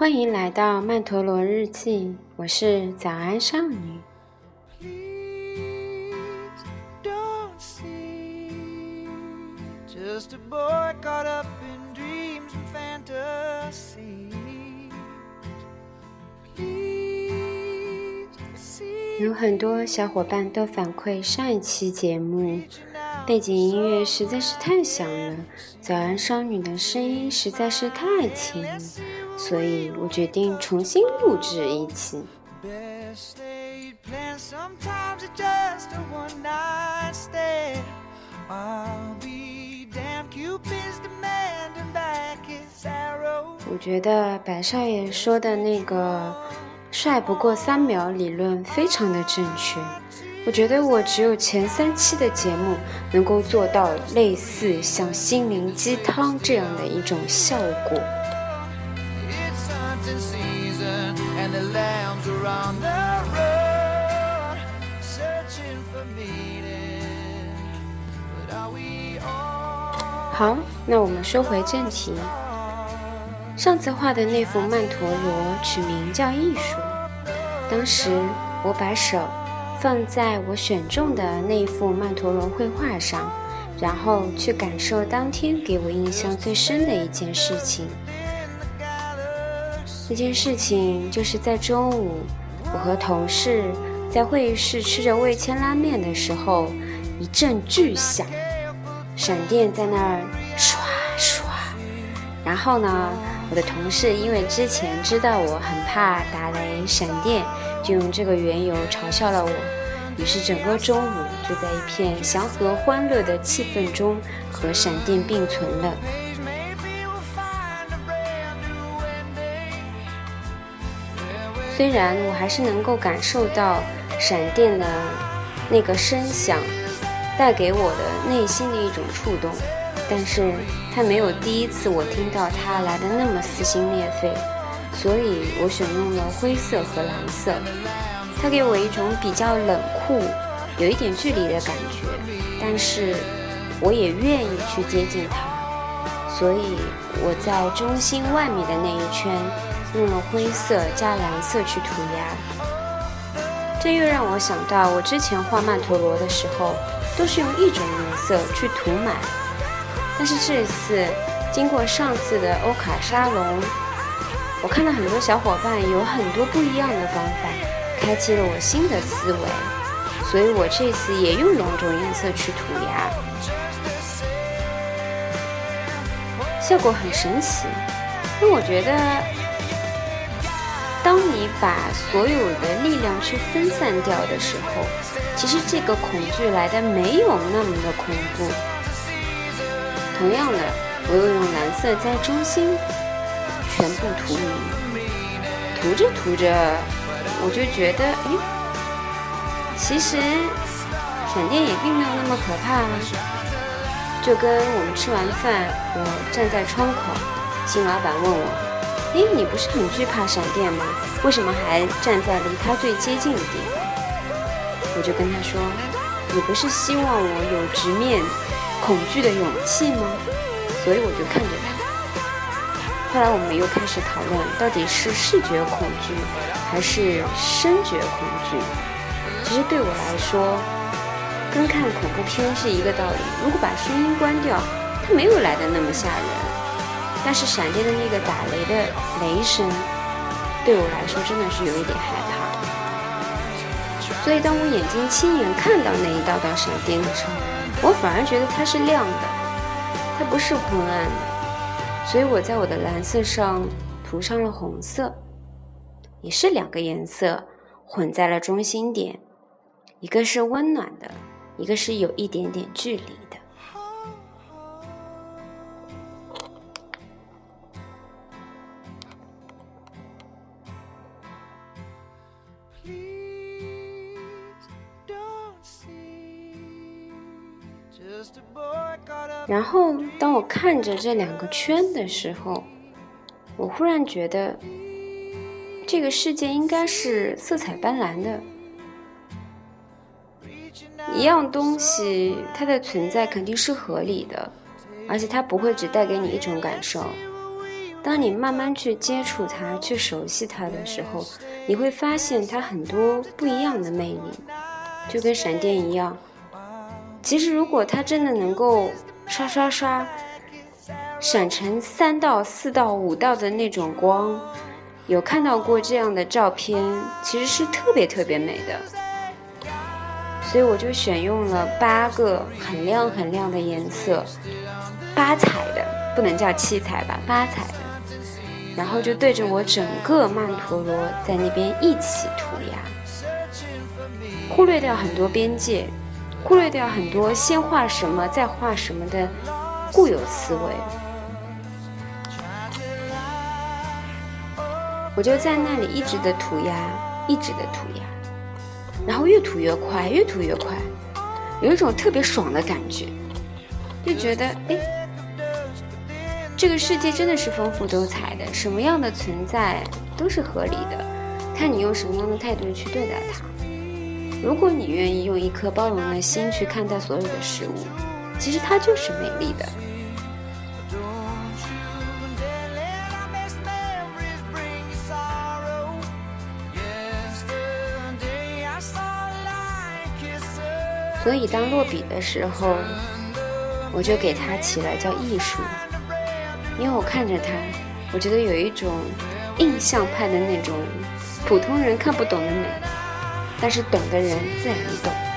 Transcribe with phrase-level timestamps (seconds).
[0.00, 3.76] 欢迎来到曼陀罗日记，我是早安少女。
[19.20, 22.58] 有很多小伙伴都反馈上一期节目
[23.26, 25.36] 背景音乐实在是太响了，
[25.82, 28.78] 早安少女的声音实在是太轻了。
[29.40, 32.22] 所以我决定重新录制一期。
[43.66, 46.36] 我觉得白少爷说的那个
[46.92, 49.80] “帅不过三秒”理论非常的正确。
[50.44, 52.76] 我觉得我只有前三期的节目
[53.10, 57.56] 能够做到类似像心灵鸡汤这样的一种效
[57.88, 58.19] 果。
[70.32, 72.14] 好，那我们说回正题。
[73.58, 76.76] 上次画的那幅曼陀罗取名叫艺术。
[77.70, 78.10] 当时
[78.64, 79.18] 我把手
[79.80, 83.30] 放在我选中的那幅曼陀罗绘画上，
[83.78, 87.86] 然后去感受当天给我印象最深的一件事情。
[90.10, 92.18] 那件事情就是在中午，
[92.74, 93.62] 我和同事
[94.10, 96.66] 在会议室吃着味千拉面的时候，
[97.20, 98.26] 一阵巨响。
[99.14, 100.20] 闪电在那儿
[100.58, 100.78] 唰
[101.16, 101.42] 唰，
[102.44, 103.10] 然后呢，
[103.50, 107.44] 我的同事因为之前知道我很怕打雷闪电，
[107.84, 109.50] 就用这个缘由嘲笑了我。
[110.18, 111.10] 于是整个中午
[111.48, 114.16] 就在一片祥和欢乐的气氛中
[114.50, 115.94] 和闪电并存了。
[121.80, 123.82] 虽然我还是能够感受到
[124.18, 124.86] 闪电的
[125.70, 126.58] 那个声响。
[127.38, 129.50] 带给我的内心的一种触动，
[130.10, 130.52] 但是
[130.94, 134.30] 它没有第一次我听到它来的那么撕心裂肺，
[134.92, 137.50] 所以我选用了灰色和蓝色。
[138.42, 140.20] 它给我一种比较冷酷、
[140.76, 142.06] 有一点距离的感觉，
[142.60, 143.16] 但是
[143.80, 146.76] 我也愿意去接近它，所以
[147.24, 149.32] 我在中心外面的那一圈
[149.94, 153.42] 用了灰色加蓝色去涂鸦。
[153.82, 156.74] 这又让我想到我之前画曼陀罗的时候。
[157.18, 159.16] 都是用一种颜色去涂满，
[160.16, 161.04] 但是这次
[161.52, 163.60] 经过上次的欧卡沙龙，
[164.62, 167.48] 我看到很多小伙伴有很多不一样的方法，
[168.00, 169.38] 开启了我新的思维，
[170.30, 173.10] 所以我这次也用两种颜色去涂鸦，
[176.62, 177.66] 效果很神奇。
[178.40, 179.39] 因为我觉得。
[181.60, 184.86] 把所有的力量去分散掉的时候，
[185.36, 188.50] 其实这个恐惧来的没有那么的恐怖。
[190.18, 190.58] 同样的，
[191.08, 192.76] 我又用蓝色在中心
[193.70, 195.02] 全部涂匀，
[195.80, 196.76] 涂着涂着，
[197.42, 198.30] 我就觉得，哎，
[199.76, 200.16] 其实
[201.32, 202.88] 闪电也并没有那么可怕啊。
[204.22, 207.00] 就跟我们吃完饭，我站在窗口，
[207.66, 208.69] 新老板问我。
[209.12, 210.84] 哎，你不是很惧怕闪电吗？
[211.24, 213.82] 为什么还站在离它最接近的地方？
[214.96, 215.60] 我就跟他说
[216.34, 218.20] ：“你不是希望我有直面
[218.84, 220.06] 恐惧的勇气吗？”
[220.84, 223.12] 所以我就看着他。
[223.12, 226.14] 后来我们又开始讨论，到底是视觉恐惧
[226.70, 228.56] 还是声觉恐惧？
[229.44, 230.58] 其实对我来说，
[231.52, 233.18] 跟看恐怖片是一个道理。
[233.42, 234.62] 如果把声音关掉，
[235.04, 236.26] 它没有来的那么吓人。
[237.24, 238.74] 但是闪电的那个打雷的
[239.20, 239.68] 雷声，
[240.64, 242.50] 对我来说真的是有一点害怕。
[244.24, 249.28] 所以当我眼睛亲眼看到那一道道闪电的时候，我反而觉得它是亮的，
[250.18, 252.06] 它不是昏暗的。
[252.06, 253.62] 所以我在我的蓝色上
[254.04, 255.14] 涂上了红色，
[256.20, 257.46] 也是两个颜色
[257.86, 259.20] 混在了中心点，
[260.00, 261.10] 一个是温暖的，
[261.56, 263.16] 一个是有一点点距离。
[279.46, 282.62] 然后，当我看着这两个圈的时候，
[283.56, 284.56] 我忽然觉得，
[285.86, 288.40] 这个世界应该是色彩斑斓的。
[291.14, 294.50] 一样东西，它的存在肯定是合理的，
[295.08, 297.04] 而且它不会只带给你一种感受。
[298.02, 301.24] 当你慢慢去接触它、去熟悉它的时候，
[301.66, 304.20] 你会发现它很多不一样的魅力，
[305.08, 306.16] 就跟闪电一样。
[307.22, 308.90] 其实，如果它真的能够
[309.26, 310.06] 刷刷刷
[311.20, 314.40] 闪成三道、四道、五道的那种光，
[315.06, 316.82] 有看到过这样的照片，
[317.22, 318.80] 其实是特别特别美的。
[320.42, 324.24] 所以我就选用了八个很亮很亮的颜色，
[325.14, 327.74] 八彩的，不能叫七彩吧，八彩的。
[328.76, 330.94] 然后就对着我整个曼陀罗
[331.24, 332.78] 在那边一起涂鸦，
[334.48, 335.86] 忽略掉很多边界，
[336.44, 339.28] 忽略掉很多先画什么再画什么的
[339.92, 340.60] 固有思维。
[345.16, 346.74] 我就在那里一直的涂鸦，
[347.28, 348.04] 一直的涂鸦，
[349.06, 350.76] 然后越涂越快，越涂越快，
[351.60, 353.06] 有一种特别爽的感觉，
[354.04, 354.78] 就觉得哎。
[356.56, 359.82] 这个世界真的是丰富多彩的，什么样的存在
[360.14, 361.02] 都是合理的，
[361.56, 363.40] 看你用什么样的态度去对待它。
[364.42, 367.86] 如果你愿意用一颗包容的心去看待所有的事物，
[368.38, 369.68] 其实它就是美丽的。
[381.22, 382.76] 所以当落笔的时候，
[383.92, 385.60] 我就给它起了叫艺术。
[386.78, 387.52] 因为我看着它，
[388.10, 388.90] 我觉得有一种
[389.58, 390.74] 印象派的那种
[391.44, 392.66] 普通人看不懂的美，
[393.60, 395.30] 但是懂的人自然懂。